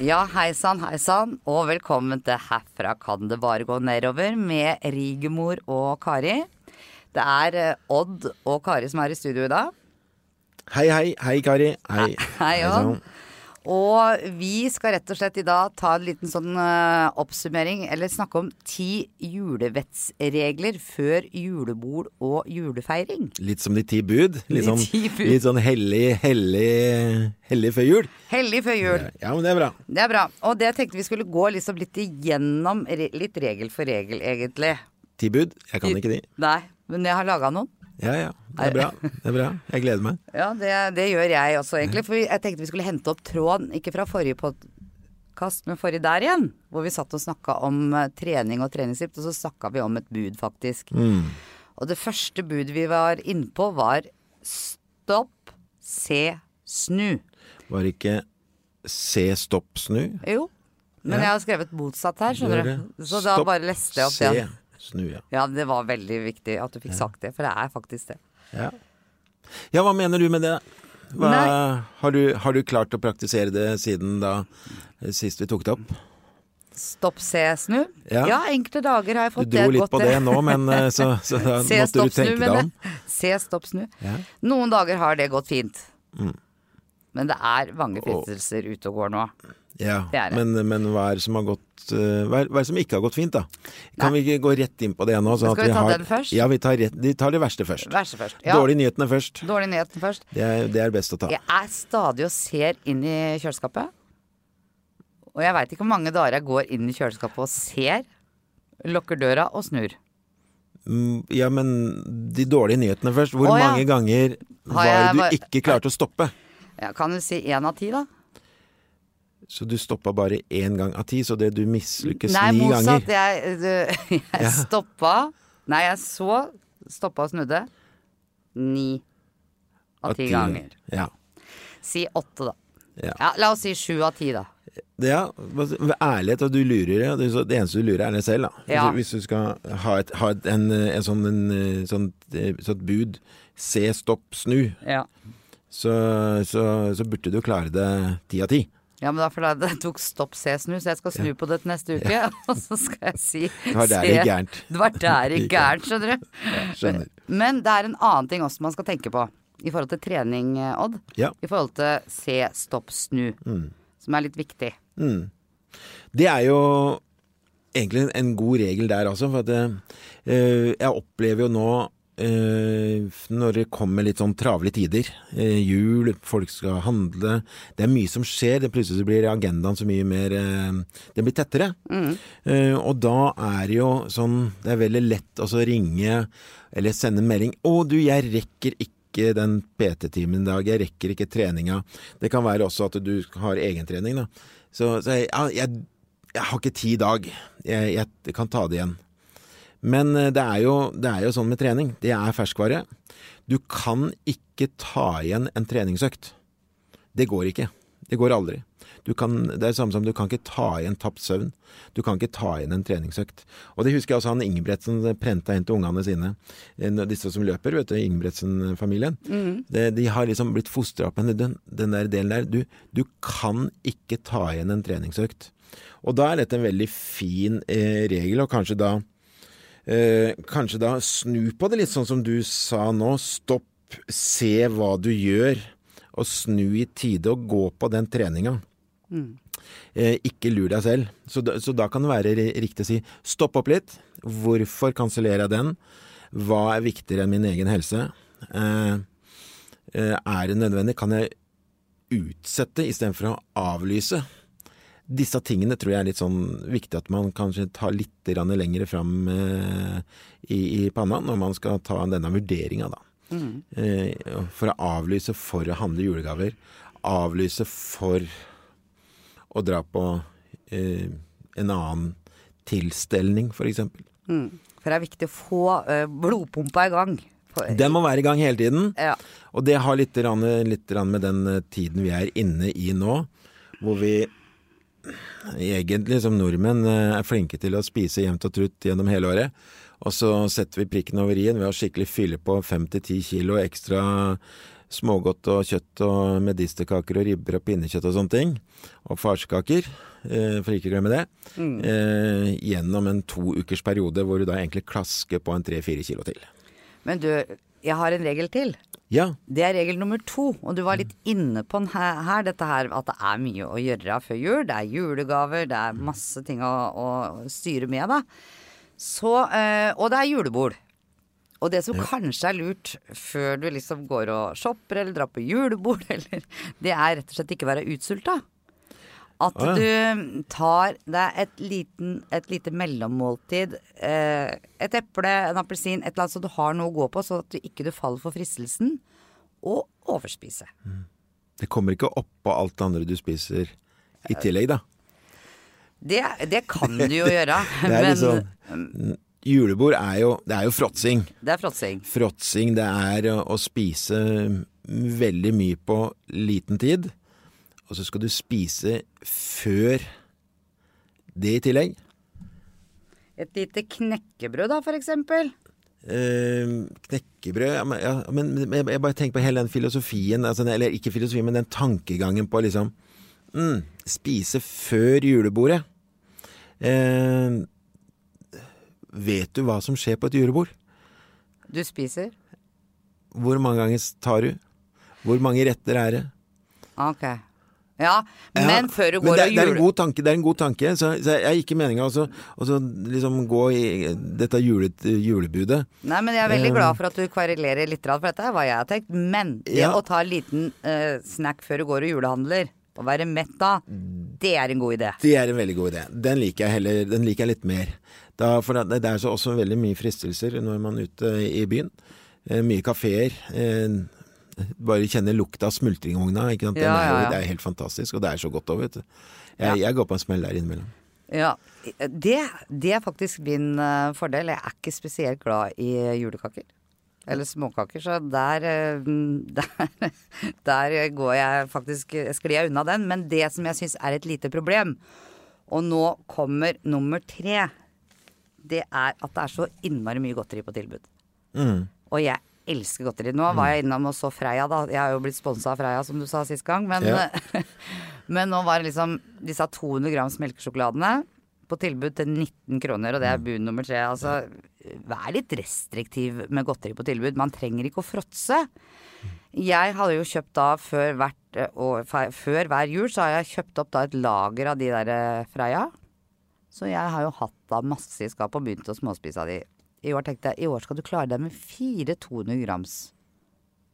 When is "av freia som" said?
445.74-446.20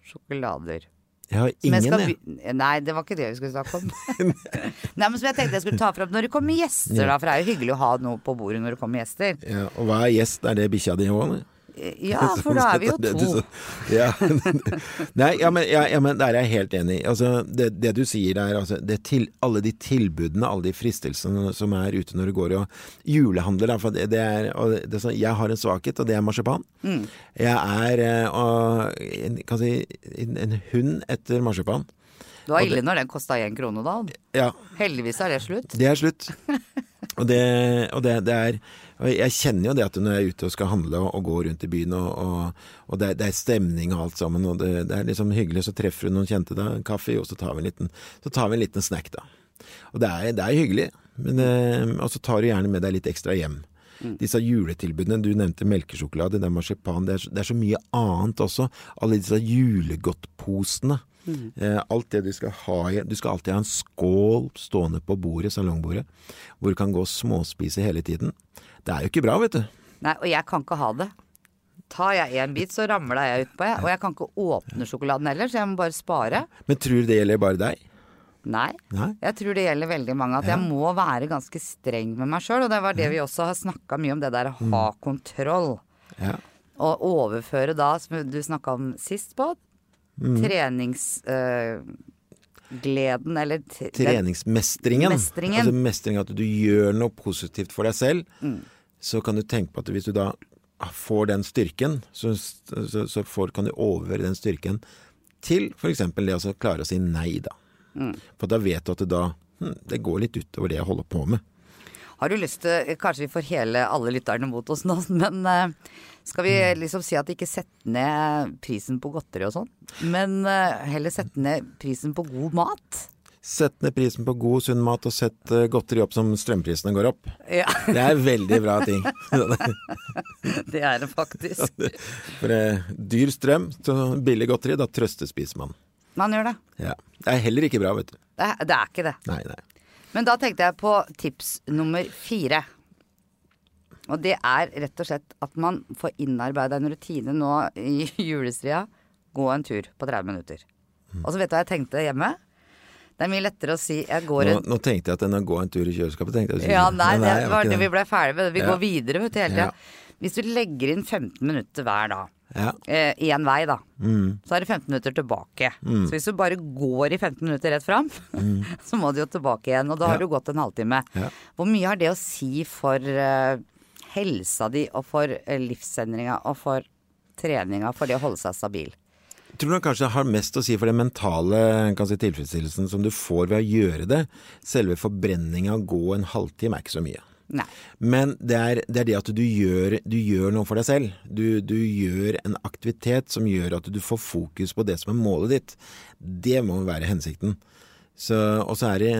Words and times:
sjokolader. 0.06 0.84
Jeg 1.26 1.40
har 1.42 1.50
ingen, 1.66 1.82
jeg. 1.82 2.12
be- 2.22 2.52
Nei, 2.54 2.74
det 2.86 2.94
var 2.94 3.02
ikke 3.02 3.16
det 3.18 3.32
vi 3.32 3.38
skulle 3.40 3.50
snakke 3.50 3.80
om. 3.80 3.88
Nei, 5.00 5.08
men 5.08 5.16
som 5.18 5.26
jeg 5.26 5.34
tenkte 5.40 5.58
jeg 5.58 5.64
skulle 5.64 5.80
ta 5.80 5.88
fram 5.96 6.12
når 6.14 6.28
det 6.28 6.30
kommer 6.36 6.54
gjester, 6.54 7.02
da. 7.10 7.16
For 7.18 7.26
det 7.26 7.34
er 7.34 7.42
jo 7.42 7.48
hyggelig 7.50 7.74
å 7.74 7.80
ha 7.82 7.88
noe 8.04 8.20
på 8.22 8.36
bordet 8.38 8.60
når 8.62 8.76
det 8.76 8.80
kommer 8.84 9.02
gjester. 9.02 9.34
Ja, 9.42 9.64
og 9.74 9.88
hva 9.90 10.04
er 10.06 10.14
gjest? 10.14 10.46
Er 10.46 10.54
det 10.60 10.68
bikkja 10.76 10.94
di 11.00 11.08
òg? 11.10 11.40
Ja, 12.00 12.30
for 12.42 12.56
da 12.56 12.70
er 12.74 12.80
vi 12.80 12.88
jo 12.88 12.96
to. 13.04 13.42
Ja. 13.92 14.08
Nei, 15.20 15.32
ja, 15.40 15.50
men, 15.52 15.66
ja, 15.68 15.84
ja, 15.90 16.00
men 16.02 16.18
der 16.20 16.32
er 16.32 16.46
jeg 16.46 16.52
helt 16.54 16.76
enig. 16.78 17.00
Altså, 17.08 17.42
det, 17.44 17.72
det 17.82 17.92
du 17.98 18.04
sier 18.08 18.38
der, 18.38 18.56
altså, 18.62 18.78
det 18.80 19.02
til, 19.08 19.28
alle 19.44 19.60
de 19.64 19.74
tilbudene, 19.82 20.48
alle 20.48 20.68
de 20.68 20.74
fristelsene 20.76 21.52
som 21.56 21.74
er 21.76 21.98
ute 21.98 22.16
når 22.16 22.30
du 22.30 22.36
går 22.38 22.56
og 22.62 22.80
julehandler. 23.08 23.74
Da, 23.74 23.78
for 23.82 23.96
det, 23.96 24.08
det 24.14 24.22
er, 24.22 24.50
det, 24.86 25.02
sånn, 25.02 25.16
jeg 25.18 25.36
har 25.36 25.52
en 25.52 25.60
svakhet, 25.60 26.00
og 26.00 26.08
det 26.08 26.16
er 26.16 26.24
marsipan. 26.24 26.64
Mm. 26.86 27.04
Jeg 27.42 27.84
er 27.90 28.04
eh, 28.06 28.26
og, 28.30 28.96
en, 29.26 29.38
kan 29.48 29.60
si, 29.60 29.76
en, 30.16 30.40
en 30.40 30.58
hund 30.72 30.98
etter 31.12 31.44
marsipan. 31.44 31.86
Det 32.46 32.54
var 32.54 32.62
ille 32.62 32.82
når 32.86 33.02
den 33.02 33.08
kosta 33.10 33.40
én 33.42 33.56
krone 33.58 33.82
da. 33.82 33.96
Ja, 34.36 34.52
Heldigvis 34.78 35.18
er 35.20 35.34
det 35.34 35.40
slutt. 35.42 35.72
det 35.74 35.88
er 35.90 35.98
slutt. 35.98 36.30
Og 37.16 37.24
det, 37.24 37.38
og 37.96 38.02
det, 38.04 38.18
det 38.26 38.34
er 38.34 38.56
og 39.00 39.08
Jeg 39.12 39.30
kjenner 39.36 39.68
jo 39.70 39.74
det 39.76 39.84
at 39.84 39.96
når 40.00 40.12
jeg 40.16 40.24
er 40.24 40.30
ute 40.32 40.46
og 40.48 40.52
skal 40.54 40.70
handle 40.72 40.98
og, 41.04 41.08
og 41.18 41.24
gå 41.28 41.36
rundt 41.46 41.64
i 41.64 41.68
byen, 41.68 41.92
og, 41.92 42.08
og, 42.18 42.68
og 42.88 42.98
det, 42.98 43.08
er, 43.10 43.14
det 43.20 43.26
er 43.28 43.36
stemning 43.36 43.92
og 43.94 44.06
alt 44.06 44.18
sammen, 44.18 44.44
og 44.48 44.58
det, 44.62 44.86
det 44.88 44.96
er 44.98 45.04
liksom 45.10 45.30
hyggelig, 45.36 45.64
så 45.68 45.74
treffer 45.76 46.08
du 46.08 46.14
noen 46.16 46.26
kjente 46.30 46.56
da, 46.56 46.70
kaffe, 46.86 47.18
og 47.20 47.26
så 47.28 47.36
tar 47.36 47.52
vi 47.54 47.64
en 47.64 47.68
liten, 47.70 47.90
så 48.24 48.30
tar 48.32 48.48
vi 48.48 48.56
en 48.56 48.64
liten 48.64 48.82
snack, 48.82 49.10
da. 49.12 49.24
Og 49.92 50.00
det 50.00 50.08
er, 50.10 50.32
det 50.36 50.44
er 50.46 50.60
hyggelig, 50.62 50.88
men, 51.20 51.38
eh, 51.40 51.94
og 52.00 52.10
så 52.12 52.18
tar 52.24 52.40
du 52.44 52.48
gjerne 52.50 52.68
med 52.72 52.82
deg 52.84 52.96
litt 52.98 53.06
ekstra 53.12 53.36
hjem. 53.36 53.62
Disse 54.20 54.36
juletilbudene, 54.44 55.16
du 55.24 55.30
nevnte 55.32 55.64
melkesjokolade, 55.64 56.36
det 56.36 56.44
er 56.44 56.52
marsipan, 56.52 57.06
det 57.08 57.14
er, 57.14 57.22
så- 57.22 57.30
det 57.32 57.40
er 57.40 57.48
så 57.48 57.54
mye 57.56 57.78
annet 57.96 58.42
også. 58.44 58.66
Alle 59.00 59.16
disse 59.16 59.38
julegodtposene. 59.40 60.98
Eh, 61.56 61.80
alt 61.90 62.10
det 62.14 62.20
du 62.22 62.28
skal 62.32 62.52
ha 62.54 62.76
i 62.92 63.00
Du 63.02 63.16
skal 63.18 63.32
alltid 63.32 63.50
ha 63.52 63.58
en 63.58 63.66
skål 63.66 64.44
stående 64.54 65.00
på 65.02 65.16
bordet, 65.18 65.50
salongbordet, 65.56 66.04
hvor 66.60 66.70
du 66.70 66.76
kan 66.78 66.92
gå 66.94 67.00
og 67.02 67.08
småspise 67.10 67.82
hele 67.82 68.02
tiden. 68.02 68.30
Det 68.86 68.94
er 68.94 69.04
jo 69.06 69.10
ikke 69.10 69.22
bra, 69.26 69.34
vet 69.42 69.56
du. 69.58 69.62
Nei, 70.06 70.12
og 70.20 70.26
jeg 70.30 70.44
kan 70.46 70.62
ikke 70.64 70.78
ha 70.78 70.90
det. 71.00 71.08
Tar 71.92 72.12
jeg 72.18 72.38
en 72.42 72.54
bit, 72.56 72.72
så 72.74 72.86
ramler 72.90 73.18
jeg 73.28 73.46
utpå, 73.46 73.66
jeg. 73.66 73.82
Og 73.82 73.88
jeg 73.92 74.00
kan 74.02 74.14
ikke 74.16 74.28
åpne 74.42 74.86
sjokoladen 74.90 75.28
heller, 75.30 75.50
så 75.50 75.60
jeg 75.60 75.68
må 75.70 75.76
bare 75.78 75.94
spare. 75.94 76.40
Men 76.66 76.80
tror 76.82 77.02
du 77.02 77.06
det 77.10 77.18
gjelder 77.20 77.38
bare 77.42 77.60
deg? 77.60 77.84
Nei. 78.46 78.68
Nei? 78.94 79.08
Jeg 79.22 79.34
tror 79.40 79.54
det 79.58 79.64
gjelder 79.66 79.90
veldig 79.90 80.14
mange. 80.18 80.38
At 80.38 80.46
jeg 80.52 80.60
må 80.62 80.92
være 80.94 81.26
ganske 81.30 81.58
streng 81.62 82.12
med 82.18 82.30
meg 82.30 82.44
sjøl. 82.46 82.62
Og 82.66 82.70
det 82.70 82.78
var 82.84 82.94
det 82.98 83.08
vi 83.10 83.18
også 83.22 83.48
har 83.48 83.56
snakka 83.58 83.98
mye 84.02 84.14
om, 84.14 84.20
det 84.22 84.30
der 84.34 84.50
å 84.52 84.56
ha 84.74 84.84
kontroll. 85.02 85.72
Ja. 86.22 86.36
Og 86.78 87.02
overføre 87.08 87.74
da, 87.74 87.92
som 88.02 88.18
du 88.30 88.38
snakka 88.44 88.74
om 88.78 88.92
sist 89.02 89.34
på, 89.38 89.48
treningsgleden, 92.70 93.36
eller 93.42 93.58
t- 93.66 93.90
Treningsmestringen. 93.94 95.10
Mestringen. 95.12 95.60
Altså 95.62 95.72
mestring 95.74 96.18
at 96.20 96.30
du 96.34 96.42
gjør 96.44 96.94
noe 96.96 97.10
positivt 97.14 97.72
for 97.74 97.86
deg 97.88 97.94
selv. 97.98 98.26
Så 99.06 99.22
kan 99.22 99.38
du 99.38 99.44
tenke 99.46 99.74
på 99.74 99.84
at 99.84 99.90
hvis 99.94 100.08
du 100.08 100.14
da 100.16 100.32
får 100.92 101.30
den 101.30 101.44
styrken, 101.46 102.00
så, 102.12 102.34
så, 102.36 103.06
så 103.08 103.22
får, 103.24 103.54
kan 103.56 103.68
du 103.68 103.72
overføre 103.72 104.26
den 104.26 104.36
styrken 104.36 104.80
til 105.46 105.70
f.eks. 105.76 106.02
det 106.16 106.36
å 106.36 106.56
klare 106.58 106.82
å 106.82 106.88
si 106.88 106.98
nei, 107.00 107.38
da. 107.44 107.54
For 108.36 108.50
da 108.50 108.58
vet 108.60 108.84
du 108.84 108.92
at 108.92 109.04
det 109.04 109.10
da 109.12 109.22
hm, 109.62 109.76
det 109.88 110.02
går 110.04 110.24
litt 110.24 110.36
utover 110.36 110.72
det 110.72 110.80
jeg 110.80 110.88
holder 110.88 111.08
på 111.08 111.22
med. 111.32 111.44
Har 112.16 112.32
du 112.32 112.38
lyst 112.40 112.62
til 112.64 112.94
Kanskje 113.00 113.26
vi 113.26 113.32
får 113.34 113.48
hele 113.50 113.82
alle 113.92 114.12
lytterne 114.14 114.48
mot 114.48 114.68
oss 114.72 114.86
nå, 114.88 114.98
men 115.22 115.42
eh, 115.48 115.74
skal 116.26 116.46
vi 116.46 116.54
liksom 116.80 117.04
si 117.04 117.18
at 117.18 117.28
ikke 117.32 117.48
sette 117.48 117.88
ned 117.88 118.56
prisen 118.64 119.00
på 119.02 119.12
godteri 119.14 119.46
og 119.48 119.54
sånn, 119.60 119.68
men 120.12 120.40
eh, 120.48 120.86
heller 120.92 121.14
sette 121.14 121.40
ned 121.40 121.76
prisen 121.82 122.16
på 122.16 122.26
god 122.28 122.56
mat? 122.56 123.04
Sett 123.46 123.82
ned 123.82 123.94
prisen 123.94 124.24
på 124.26 124.32
god, 124.34 124.62
sunn 124.66 124.80
mat, 124.82 125.04
og 125.06 125.12
sett 125.14 125.50
eh, 125.54 125.68
godteri 125.70 126.00
opp 126.02 126.10
som 126.16 126.32
strømprisene 126.34 126.90
går 126.96 127.06
opp. 127.12 127.28
Ja, 127.46 127.68
Det 127.86 128.00
er 128.02 128.18
veldig 128.18 128.56
bra 128.64 128.80
ting. 128.82 129.04
det 130.72 130.80
er 130.82 130.96
det 130.98 131.06
faktisk. 131.12 131.76
For 132.40 132.50
eh, 132.50 132.88
dyr 132.90 133.30
strøm, 133.30 133.68
billig 134.26 134.48
godteri, 134.50 134.74
da 134.80 134.88
trøstespiser 134.90 135.60
man. 135.60 135.76
Man 136.18 136.34
gjør 136.34 136.48
det. 136.48 136.54
Ja. 136.88 136.96
Det 137.20 137.36
er 137.36 137.44
heller 137.44 137.66
ikke 137.68 137.78
bra, 137.84 137.92
vet 137.94 138.10
du. 138.10 138.16
Det 138.34 138.48
er, 138.48 138.66
det 138.66 138.78
er 138.80 138.90
ikke 138.90 139.04
det. 139.06 139.12
Nei, 139.30 139.38
nei. 139.52 139.84
Men 140.16 140.26
da 140.26 140.34
tenkte 140.42 140.66
jeg 140.66 140.76
på 140.80 140.94
tips 141.22 141.50
nummer 141.70 142.08
fire. 142.16 142.64
Og 144.10 144.24
det 144.24 144.34
er 144.40 144.72
rett 144.74 145.04
og 145.04 145.06
slett 145.06 145.36
at 145.46 145.54
man 145.54 145.84
får 146.00 146.16
innarbeida 146.26 146.80
en 146.80 146.90
rutine 146.90 147.36
nå 147.36 147.52
i 147.78 148.08
julestria. 148.26 148.88
Gå 149.38 149.46
en 149.54 149.66
tur 149.70 149.86
på 149.94 150.10
30 150.10 150.32
minutter. 150.32 150.66
Og 151.22 151.30
så 151.30 151.38
vet 151.38 151.54
du 151.54 151.54
hva 151.54 151.62
jeg 151.62 151.70
tenkte 151.70 152.02
hjemme? 152.02 152.32
Det 153.16 153.24
er 153.24 153.30
mye 153.32 153.44
lettere 153.46 153.72
å 153.72 153.80
si 153.80 154.02
jeg 154.04 154.26
går 154.28 154.44
Nå, 154.44 154.56
en 154.58 154.66
nå 154.68 154.76
tenkte 154.84 155.08
jeg 155.08 155.16
at 155.16 155.22
den 155.24 155.38
å 155.38 155.44
gå 155.48 155.56
en 155.62 155.70
tur 155.72 155.88
i 155.88 155.92
kjøleskapet 155.96 156.34
tenkte 156.36 156.58
jeg. 156.60 156.70
Ja, 156.70 156.90
nei, 156.92 157.14
nei 157.16 157.34
det 157.40 157.48
var 157.50 157.64
det 157.64 157.78
vi 157.80 157.88
ble 157.88 158.02
ferdig 158.04 158.36
med. 158.36 158.52
Vi 158.52 158.60
Ja. 158.60 158.66
går 158.72 158.78
videre 158.82 159.20
vet 159.22 159.32
du, 159.32 159.38
hele 159.40 159.54
tida. 159.54 159.70
Ja. 159.72 159.72
Hvis 160.20 160.34
du 160.36 160.42
legger 160.42 160.92
inn 160.92 161.02
15 161.04 161.40
minutter 161.40 161.82
hver 161.84 162.08
dag, 162.12 162.28
Ja. 162.54 162.72
én 162.86 163.44
vei 163.44 163.64
da, 163.66 163.78
Mm. 164.00 164.38
så 164.46 164.56
er 164.56 164.60
det 164.60 164.68
15 164.68 164.88
minutter 164.88 165.12
tilbake. 165.12 165.72
Så 165.82 166.10
hvis 166.12 166.24
du 166.26 166.32
bare 166.32 166.56
går 166.56 167.12
i 167.12 167.18
15 167.18 167.40
minutter 167.48 167.70
rett 167.70 167.82
fram, 167.82 168.08
så 168.86 168.96
må 169.00 169.12
du 169.14 169.20
jo 169.20 169.26
tilbake 169.26 169.64
igjen. 169.72 169.90
Og 169.90 169.98
da 169.98 170.06
har 170.08 170.16
Mm. 170.16 170.20
Du 170.20 170.28
gått 170.28 170.48
en 170.50 170.56
halvtime. 170.56 171.02
Ja. 171.14 171.30
Hvor 171.58 171.66
mye 171.66 171.86
har 171.86 171.96
det 171.96 172.10
å 172.12 172.16
si 172.16 172.64
for 172.64 172.96
uh, 173.00 173.56
helsa 174.14 174.70
di, 174.70 174.88
og 174.94 175.04
for 175.04 175.24
uh, 175.24 175.58
livsendringa, 175.58 176.40
og 176.44 176.56
for 176.56 176.82
treninga, 177.36 177.92
for 177.94 178.06
det 178.06 178.16
å 178.16 178.20
holde 178.20 178.38
seg 178.38 178.54
stabil? 178.54 178.92
Tror 179.56 179.72
du 179.72 179.84
kanskje 179.84 180.10
har 180.12 180.28
mest 180.28 180.58
å 180.58 180.64
si 180.64 180.74
for 180.76 180.90
den 180.90 180.98
mentale 180.98 181.60
si, 181.96 182.18
tilfredsstillelsen 182.20 182.90
som 182.92 183.04
du 183.04 183.12
får 183.14 183.48
ved 183.52 183.62
å 183.62 183.70
gjøre 183.78 184.08
det. 184.10 184.26
Selve 184.64 184.98
forbrenninga 185.00 185.78
å 185.78 185.86
gå 185.86 186.02
en 186.16 186.26
halvtime 186.28 186.76
er 186.76 186.84
ikke 186.84 186.96
så 186.98 187.04
mye. 187.04 187.22
Nei. 187.56 187.66
Men 188.02 188.34
det 188.42 188.58
er, 188.58 188.80
det 188.90 189.02
er 189.02 189.08
det 189.08 189.18
at 189.20 189.30
du 189.38 189.42
gjør, 189.44 189.98
du 190.02 190.16
gjør 190.18 190.52
noe 190.54 190.66
for 190.68 190.78
deg 190.78 190.88
selv. 190.88 191.14
Du, 191.24 191.60
du 191.62 191.76
gjør 191.78 192.40
en 192.42 192.58
aktivitet 192.66 193.30
som 193.32 193.46
gjør 193.48 193.78
at 193.78 193.88
du 193.92 194.00
får 194.02 194.20
fokus 194.20 194.74
på 194.74 194.84
det 194.88 194.98
som 195.00 195.14
er 195.14 195.20
målet 195.22 195.54
ditt. 195.54 195.76
Det 196.18 196.58
må 196.66 196.80
være 196.88 197.08
hensikten. 197.08 197.54
Og 198.66 198.74
så 198.76 198.90
er 198.90 199.04
det 199.04 199.14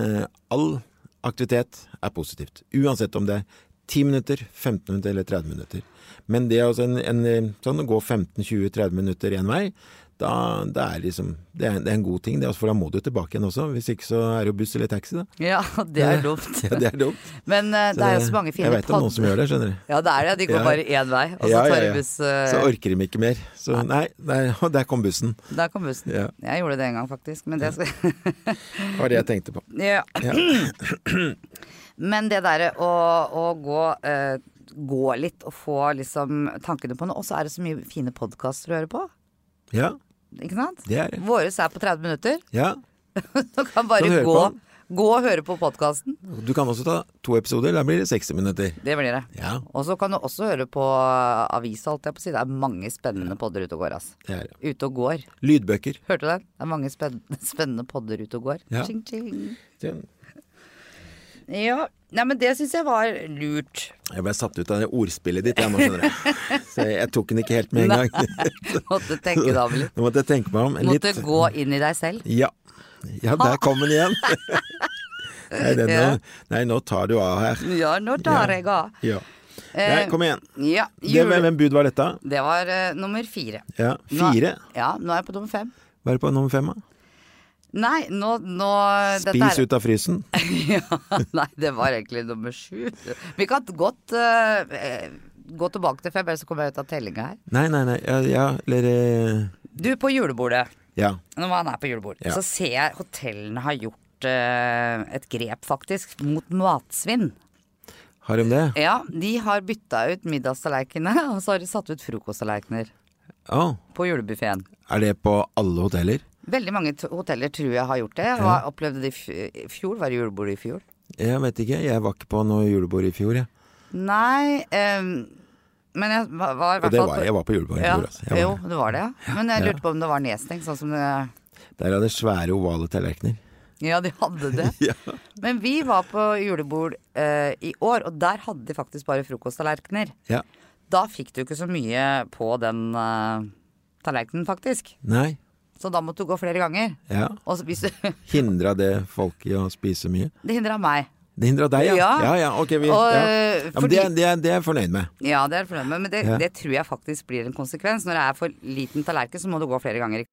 all 0.52 0.80
aktivitet 1.26 1.87
er 2.02 2.14
positivt. 2.14 2.64
Uansett 2.75 3.16
om 3.18 3.28
det 3.28 3.40
er 3.40 3.47
10 3.87 4.04
minutter, 4.04 4.40
15 4.52 4.92
minutter 4.92 5.11
eller 5.11 5.25
30 5.25 5.49
minutter. 5.49 5.83
Men 6.26 6.49
det 6.50 6.59
er 6.59 6.66
altså 6.66 6.87
en, 6.87 6.99
en, 6.99 7.52
sånn 7.62 7.83
å 7.83 7.87
gå 7.87 8.00
15-20-30 8.00 8.97
minutter 8.97 9.37
én 9.38 9.47
vei, 9.47 9.68
da, 10.18 10.64
det, 10.64 10.80
er 10.80 11.00
liksom, 11.04 11.26
det, 11.52 11.66
er, 11.68 11.75
det 11.85 11.90
er 11.92 11.96
en 11.99 12.04
god 12.06 12.23
ting. 12.25 12.38
Det 12.40 12.49
også- 12.49 12.62
for 12.62 12.70
da 12.70 12.75
må 12.78 12.87
du 12.90 12.96
tilbake 13.04 13.35
igjen 13.37 13.44
også. 13.50 13.66
Hvis 13.75 13.90
ikke 13.92 14.06
så 14.06 14.20
er 14.38 14.46
det 14.46 14.52
jo 14.52 14.56
buss 14.62 14.73
eller 14.78 14.88
taxi, 14.88 15.16
da. 15.18 15.25
Ja, 15.44 15.58
det 15.85 16.04
er 16.06 16.23
dumt. 16.25 16.46
Ja, 16.64 16.78
det 16.80 16.88
er 16.88 16.96
dumt. 17.02 17.26
Men 17.44 17.68
uh, 17.75 17.90
det 17.99 18.06
er 18.06 18.14
jo 18.16 18.23
så 18.28 18.32
mange 18.38 18.54
fine 18.56 18.70
Jeg 18.70 18.75
vet 18.78 18.90
om 18.96 19.04
noen 19.04 19.12
som 19.12 19.26
gjør 19.28 19.42
det, 19.42 19.46
skjønner 19.52 19.75
du. 19.75 19.76
Ja, 19.92 20.00
det 20.06 20.14
er 20.14 20.28
det. 20.30 20.37
De 20.40 20.49
går 20.52 20.56
Ja. 20.61 20.64
bare 20.70 20.87
én 20.87 21.12
vei, 21.12 21.26
og 21.37 21.44
så 21.52 21.62
tar 21.68 21.85
de 21.85 21.92
buss. 21.99 22.12
Uh... 22.23 22.32
Så 22.54 22.62
orker 22.70 22.94
de 22.96 23.08
ikke 23.11 23.23
mer. 23.26 23.42
Så 23.61 23.82
nei, 23.92 24.02
der, 24.32 24.50
og 24.61 24.73
der 24.73 24.88
kom 24.88 25.04
bussen. 25.04 25.37
Der 25.52 25.68
kom 25.75 25.85
bussen. 25.90 26.14
Jeg 26.16 26.62
gjorde 26.64 26.80
det 26.80 26.88
en 26.88 27.00
gang, 27.02 27.08
faktisk. 27.12 27.46
Men 27.52 27.61
det 27.61 27.75
skal 27.76 27.92
Det 28.46 28.56
var 29.02 29.12
det 29.12 29.20
jeg 29.20 29.28
tenkte 29.35 29.52
på. 29.58 29.64
ja. 29.80 30.00
Ja. 30.25 30.37
Men 31.96 32.28
det 32.28 32.42
derre 32.44 32.73
å, 32.82 32.88
å 33.32 33.44
gå, 33.64 33.85
uh, 34.04 34.37
gå 34.76 35.04
litt 35.16 35.44
og 35.49 35.54
få 35.56 35.78
liksom 35.96 36.49
tankene 36.64 36.96
på 36.99 37.08
noe, 37.08 37.16
og 37.16 37.25
så 37.25 37.38
er 37.38 37.49
det 37.49 37.54
så 37.54 37.62
mye 37.64 37.85
fine 37.88 38.12
podkaster 38.12 38.73
å 38.75 38.76
høre 38.80 38.90
på. 38.92 39.04
Ja, 39.75 39.94
Ikke 40.42 40.56
sant? 40.59 40.85
det 40.88 40.99
er 41.00 41.11
det. 41.14 41.23
Våres 41.25 41.59
er 41.62 41.73
på 41.73 41.80
30 41.83 42.02
minutter. 42.06 42.38
Ja. 42.52 42.75
Du 43.56 43.62
kan 43.64 43.87
bare 43.88 44.04
Kan 44.04 44.25
gå, 44.26 44.40
gå 44.92 45.04
og 45.09 45.23
høre 45.25 45.40
på 45.42 45.54
podkasten. 45.56 46.18
Du 46.45 46.52
kan 46.54 46.68
også 46.68 46.85
ta 46.85 46.97
to 47.25 47.37
episoder. 47.38 47.73
Da 47.73 47.80
blir 47.88 48.02
det 48.02 48.09
60 48.11 48.37
minutter. 48.37 48.75
Det 48.85 48.97
blir 48.99 49.14
det. 49.16 49.23
Ja, 49.38 49.54
Og 49.73 49.87
så 49.88 49.97
kan 49.97 50.12
du 50.12 50.18
også 50.21 50.50
høre 50.50 50.66
på 50.68 50.85
avisa, 50.85 51.95
holdt 51.95 52.11
jeg 52.11 52.14
på 52.18 52.21
å 52.21 52.25
si. 52.26 52.35
Det 52.37 52.42
er 52.42 52.52
mange 52.66 52.90
spennende 52.92 53.38
podder 53.40 53.64
ute 53.64 53.78
og 53.78 53.87
går, 53.87 53.97
altså. 53.97 54.14
det 54.28 54.37
er 54.37 54.50
det. 54.52 54.61
Ute 54.76 54.90
og 54.90 55.00
går. 55.00 55.25
Lydbøker. 55.49 56.02
Hørte 56.11 56.26
du 56.26 56.30
den? 56.35 56.45
Det 56.45 56.66
er 56.68 56.73
mange 56.75 56.92
spennende, 56.92 57.40
spennende 57.54 57.87
podder 57.88 58.21
ute 58.26 58.37
og 58.42 58.50
går. 58.52 58.66
Ja. 58.76 58.85
Tjing, 58.85 59.02
tjing. 59.09 60.04
Det- 61.46 61.64
Ja, 61.66 61.86
Nei, 62.14 62.22
men 62.24 62.38
det 62.38 62.52
syns 62.56 62.70
jeg 62.72 62.84
var 62.86 63.08
lurt. 63.28 63.80
Jeg 64.14 64.22
ble 64.22 64.32
satt 64.32 64.56
ut 64.58 64.70
av 64.70 64.78
det 64.80 64.86
ordspillet 64.94 65.42
ditt, 65.42 65.58
jeg 65.58 65.72
nå, 65.72 65.78
skjønner 65.80 66.04
du. 66.06 66.36
Så 66.72 66.84
jeg, 66.86 67.08
tok 67.12 67.32
den 67.32 67.40
ikke 67.42 67.56
helt 67.58 67.72
med 67.74 67.90
en 67.90 68.04
gang. 68.06 68.28
Måtte 68.88 69.16
tenke 69.24 69.48
deg 69.50 69.58
om 69.58 69.74
litt. 69.74 69.90
Nå 69.98 70.04
måtte 70.06 70.22
jeg 70.22 70.28
tenke 70.30 70.52
meg 70.54 70.68
om. 70.68 70.76
Litt. 70.78 70.86
Måtte 71.02 71.24
gå 71.26 71.40
inn 71.58 71.74
i 71.74 71.80
deg 71.82 71.96
selv. 71.98 72.22
Ja. 72.30 72.48
ja, 73.26 73.34
der 73.42 73.58
kom 73.66 73.82
den 73.82 73.90
igjen. 73.96 74.14
Nei, 75.50 75.74
den, 75.82 75.90
Ja. 75.90 76.00
nå, 76.14 76.20
nei, 76.54 76.62
nå 76.70 76.78
tar 76.86 77.10
du 77.10 77.18
av 77.20 77.42
her. 77.42 77.60
Ja, 77.74 77.96
nå 77.98 78.16
tar 78.22 78.54
jeg 78.54 78.66
av. 78.70 78.94
Ja. 79.06 79.18
Nei, 79.74 80.06
kom 80.08 80.22
igjen. 80.22 80.40
Ja, 80.62 80.86
Det, 81.02 81.10
jule... 81.10 81.40
hvem 81.42 81.58
bud 81.58 81.74
var 81.74 81.90
dette? 81.90 82.06
Det 82.22 82.40
var 82.46 82.70
uh, 82.70 82.94
nummer 83.02 83.26
fire. 83.28 83.64
Ja, 83.78 83.96
Nå- 84.14 84.32
Ja, 84.78 84.94
nå 84.98 85.10
er 85.10 85.20
jeg 85.24 85.26
på 85.28 85.34
nummer 85.36 85.50
fem. 85.52 85.74
Bare 86.06 86.22
på 86.22 86.30
nummer 86.32 86.54
fem, 86.54 86.70
da. 86.70 86.80
Nei, 87.76 88.06
nå, 88.09 88.37
nå 88.40 88.71
Spis 89.21 89.59
ut 89.61 89.75
av 89.76 89.83
frysen. 89.85 90.23
ja, 90.73 90.80
Nei, 91.37 91.49
det 91.61 91.73
var 91.76 91.92
egentlig 91.92 92.25
nummer 92.28 92.54
sju. 92.56 92.87
Vi 93.37 93.47
kan 93.50 93.66
godt 93.76 94.14
uh, 94.16 94.64
gå 95.61 95.68
tilbake 95.75 96.04
til 96.04 96.14
fem, 96.14 96.25
ellers 96.26 96.42
så 96.45 96.49
kommer 96.49 96.66
jeg 96.66 96.76
ut 96.76 96.83
av 96.83 96.88
tellinga 96.90 97.28
her. 97.30 97.38
Nei, 97.52 97.66
nei, 97.73 97.85
nei. 97.88 97.99
Ja, 98.02 98.18
ja 98.26 98.47
eller 98.64 98.88
eh, 98.90 99.45
Du, 99.76 99.90
på 100.00 100.11
julebordet. 100.14 100.66
Ja. 100.97 101.12
Når 101.37 101.52
man 101.52 101.68
er 101.68 101.80
på 101.83 101.90
julebord, 101.90 102.16
Ja. 102.25 102.33
så 102.33 102.42
ser 102.45 102.73
jeg 102.73 102.97
hotellene 102.97 103.61
har 103.66 103.76
gjort 103.76 104.25
uh, 104.25 105.04
et 105.18 105.26
grep, 105.33 105.66
faktisk, 105.68 106.16
mot 106.25 106.47
matsvinn. 106.49 107.28
Har 108.26 108.40
de 108.40 108.49
det? 108.50 108.62
Ja, 108.80 109.02
de 109.06 109.35
har 109.45 109.61
bytta 109.62 110.06
ut 110.14 110.25
middagstallerkenene, 110.26 111.28
og 111.37 111.42
så 111.45 111.52
har 111.54 111.61
de 111.62 111.68
satt 111.71 111.92
ut 111.92 112.02
frokosttallerkener 112.02 112.88
Oh. 113.47 113.76
på 113.95 114.09
julebuffeen. 114.09 114.64
Er 114.90 114.99
det 115.04 115.12
på 115.23 115.37
alle 115.54 115.85
hoteller? 115.85 116.25
Veldig 116.46 116.72
mange 116.74 116.92
hoteller 117.10 117.50
tror 117.50 117.72
jeg 117.74 117.86
har 117.90 117.98
gjort 118.02 118.16
det. 118.20 118.26
Og 118.36 118.44
jeg 118.46 118.68
opplevde 118.70 119.00
det 119.02 119.10
i 119.10 119.66
fjor. 119.72 119.96
Var 119.98 120.12
det 120.12 120.18
julebord 120.20 120.50
i 120.52 120.56
fjor? 120.60 120.80
Jeg 121.18 121.40
vet 121.42 121.60
ikke. 121.64 121.80
Jeg 121.86 122.02
var 122.04 122.14
ikke 122.14 122.28
på 122.30 122.42
noe 122.46 122.66
julebord 122.68 123.06
i 123.08 123.12
fjor, 123.14 123.34
jeg. 123.40 123.46
Nei 123.96 124.62
um, 125.00 125.10
Men 125.96 126.12
jeg 126.12 126.26
var, 126.36 126.54
var 126.58 126.76
i 126.76 126.80
hvert 126.82 126.92
det 126.92 126.98
fall 127.00 127.08
var, 127.08 127.18
på- 127.20 127.24
jeg 127.24 127.34
var 127.36 127.44
på 127.48 127.54
julebord 127.56 127.78
i 127.78 127.84
ja, 127.86 127.94
fjor, 127.94 128.06
altså. 128.10 128.38
Jo, 128.42 128.50
det 128.68 128.78
var 128.82 128.92
det, 128.96 129.02
ja. 129.06 129.34
Men 129.38 129.48
jeg 129.54 129.60
Ja. 129.62 129.66
lurte 129.70 129.82
på 129.84 129.90
om 129.94 130.00
det 130.02 130.08
var 130.10 130.20
nedstengt, 130.24 130.64
sånn 130.66 130.76
som 130.82 130.90
det 130.92 131.04
der 131.78 131.92
hadde 131.96 132.08
svære 132.12 132.52
ovale 132.56 132.88
tallerkener. 132.92 133.36
Ja, 133.84 134.00
de 134.00 134.10
hadde 134.20 134.50
det. 134.56 134.66
Ja. 134.88 134.94
Men 135.42 135.58
vi 135.60 135.80
var 135.84 136.02
på 136.08 136.26
julebord 136.42 136.94
uh, 137.16 137.52
i 137.60 137.72
år, 137.80 138.04
og 138.08 138.18
der 138.20 138.38
hadde 138.44 138.64
de 138.68 138.74
faktisk 138.76 139.06
bare 139.08 139.24
frokosttallerkener. 139.28 140.12
ja. 140.30 140.42
Da 140.88 141.00
fikk 141.10 141.32
du 141.34 141.40
ikke 141.42 141.56
så 141.58 141.66
mye 141.66 142.28
på 142.30 142.46
den 142.62 142.92
uh, 142.94 143.42
tallerkenen, 144.06 144.44
faktisk. 144.46 144.92
Nei. 145.02 145.32
Så 145.78 145.90
da 145.92 146.00
måtte 146.00 146.25
du 146.25 146.30
gå 146.30 146.38
flere 146.40 146.59
ganger. 146.59 146.95
Ja. 147.12 147.28
Og 147.47 147.59
spise. 147.59 147.90
hvis 147.90 148.00
du 148.02 148.12
Hindra 148.37 148.75
det 148.75 149.06
folk 149.12 149.45
i 149.47 149.52
å 149.59 149.66
spise 149.71 150.09
mye? 150.09 150.30
Det 150.42 150.54
hindra 150.56 150.78
meg. 150.80 151.06
Det 151.37 151.50
hindra 151.50 151.66
deg, 151.68 151.85
ja? 151.90 151.95
Ja. 151.99 152.11
Ja, 152.25 152.35
ja, 152.40 152.50
ok. 152.62 152.71
Vi, 152.80 152.88
Og, 152.88 153.12
ja. 153.12 153.18
eh, 153.21 153.56
Ja, 153.66 153.71
men 153.75 153.83
fordi- 153.83 153.97
det, 154.00 154.14
det, 154.16 154.25
er- 154.25 154.37
det 154.40 154.50
er 154.50 154.54
jeg 154.56 154.64
fornøyd 154.64 154.90
med. 154.90 155.09
Ja, 155.21 155.42
det 155.47 155.54
er 155.59 155.64
jeg 155.66 155.68
fornøyd 155.68 155.88
med, 155.90 156.00
men 156.00 156.11
det, 156.11 156.25
Ja. 156.25 156.38
det 156.38 156.52
tror 156.54 156.73
jeg 156.73 156.87
faktisk 156.87 157.26
blir 157.26 157.45
en 157.45 157.52
konsekvens. 157.52 158.06
Når 158.06 158.12
det 158.16 158.23
er 158.23 158.33
for 158.33 158.49
liten 158.62 159.04
tallerken, 159.04 159.38
så 159.40 159.49
må 159.49 159.59
du 159.61 159.66
gå 159.66 159.78
flere 159.83 159.99
ganger. 160.00 160.25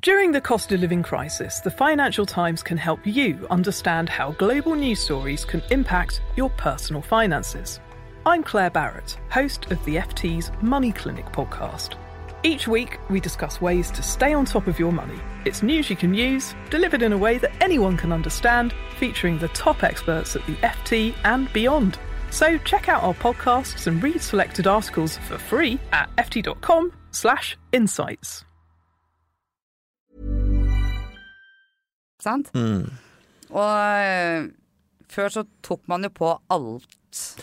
During 0.00 0.32
the 0.32 0.40
cost 0.40 0.72
of 0.72 0.80
living 0.80 1.02
crisis, 1.04 1.60
the 1.60 1.70
Financial 1.70 2.26
Times 2.26 2.62
can 2.62 2.76
help 2.78 3.06
you 3.06 3.46
understand 3.50 4.08
how 4.08 4.32
global 4.38 4.74
news 4.74 4.98
stories 5.00 5.44
can 5.44 5.62
impact 5.70 6.20
your 6.36 6.48
personal 6.56 7.02
finances. 7.02 7.78
I'm 8.26 8.42
Claire 8.42 8.70
Barrett, 8.70 9.18
host 9.30 9.70
of 9.70 9.78
the 9.84 9.96
FT's 9.98 10.50
Money 10.62 10.92
Clinic 10.92 11.26
podcast. 11.32 11.96
Each 12.44 12.66
week, 12.66 12.98
we 13.08 13.20
discuss 13.20 13.60
ways 13.60 13.90
to 13.92 14.02
stay 14.02 14.32
on 14.34 14.44
top 14.44 14.66
of 14.66 14.78
your 14.78 14.92
money. 14.92 15.18
It's 15.44 15.62
news 15.62 15.88
you 15.90 15.96
can 15.96 16.12
use, 16.12 16.54
delivered 16.70 17.02
in 17.02 17.12
a 17.12 17.16
way 17.18 17.38
that 17.38 17.52
anyone 17.60 17.96
can 17.96 18.12
understand, 18.12 18.74
featuring 18.98 19.38
the 19.38 19.48
top 19.48 19.84
experts 19.84 20.34
at 20.34 20.44
the 20.46 20.54
FT 20.54 21.14
and 21.24 21.52
beyond. 21.52 21.98
So 22.30 22.58
check 22.58 22.88
out 22.88 23.02
our 23.04 23.14
podcasts 23.14 23.86
and 23.86 24.02
read 24.02 24.20
selected 24.20 24.66
articles 24.66 25.18
for 25.18 25.38
free 25.38 25.78
at 25.92 26.08
ft.com 26.16 26.92
slash 27.12 27.56
insights. 27.72 28.44
Sant? 32.22 32.50
Mm. 32.54 32.90
Og 33.50 34.06
øh, 34.06 34.48
før 35.10 35.28
så 35.28 35.44
tok 35.62 35.80
man 35.88 36.02
jo 36.02 36.08
på 36.14 36.38
alt 36.50 36.86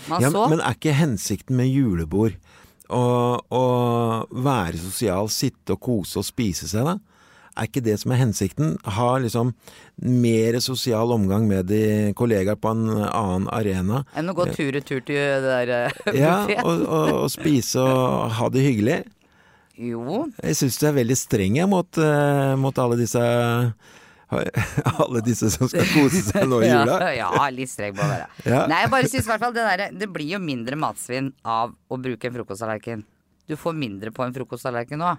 man 0.09 0.21
Ja, 0.21 0.29
så. 0.29 0.47
men 0.47 0.59
er 0.59 0.69
ikke 0.69 0.93
hensikten 0.93 1.55
med 1.55 1.65
julebord 1.67 2.31
å, 2.89 3.05
å 3.39 3.63
være 4.29 4.81
sosial, 4.81 5.29
sitte 5.33 5.75
og 5.75 5.83
kose 5.85 6.19
og 6.21 6.27
spise 6.27 6.69
seg, 6.71 6.87
da? 6.87 6.99
er 7.59 7.67
ikke 7.69 7.83
det 7.83 7.97
som 8.01 8.13
er 8.13 8.21
hensikten? 8.21 8.73
Ha 8.97 9.09
liksom 9.21 9.53
mer 9.99 10.59
sosial 10.63 11.11
omgang 11.15 11.47
med 11.49 11.69
de 11.71 12.13
kollegaer 12.17 12.59
på 12.59 12.73
en 12.73 12.87
annen 13.05 13.47
arena. 13.55 14.03
Enn 14.17 14.31
å 14.31 14.35
gå 14.37 14.47
tur-retur 14.53 15.03
til 15.07 15.19
det 15.19 15.43
der 15.45 15.73
eh, 15.75 16.01
Ja, 16.23 16.41
og, 16.63 16.83
og, 16.85 17.13
og 17.25 17.31
spise 17.33 17.83
og 17.83 18.35
ha 18.39 18.51
det 18.53 18.65
hyggelig. 18.65 18.99
Jo, 19.79 20.25
Jeg 20.43 20.57
syns 20.59 20.79
du 20.79 20.89
er 20.89 20.97
veldig 20.97 21.15
streng 21.15 21.55
mot, 21.71 22.01
eh, 22.03 22.55
mot 22.59 22.81
alle 22.83 22.99
disse 22.99 23.21
Alle 25.01 25.21
disse 25.25 25.49
som 25.53 25.67
skal 25.71 25.87
kose 25.89 26.21
seg 26.27 26.45
nå 26.49 26.59
i 26.61 26.69
jula. 26.73 26.97
Ja, 27.15 27.29
ja, 27.33 27.47
litt 27.53 27.71
streng 27.71 27.95
må 27.97 28.05
være. 28.05 28.27
Ja. 28.45 28.65
Nei, 28.69 28.83
jeg 28.83 28.91
bare 28.93 29.09
syns 29.09 29.25
i 29.25 29.31
hvert 29.31 29.41
fall 29.41 29.55
det 29.55 29.63
derre 29.65 29.87
Det 29.97 30.09
blir 30.13 30.35
jo 30.35 30.39
mindre 30.43 30.77
matsvinn 30.79 31.31
av 31.43 31.73
å 31.89 31.97
bruke 32.01 32.29
en 32.29 32.35
frokosttallerken. 32.37 33.01
Du 33.49 33.55
får 33.57 33.73
mindre 33.73 34.11
på 34.13 34.21
en 34.27 34.35
frokosttallerken 34.35 35.01
nå. 35.01 35.15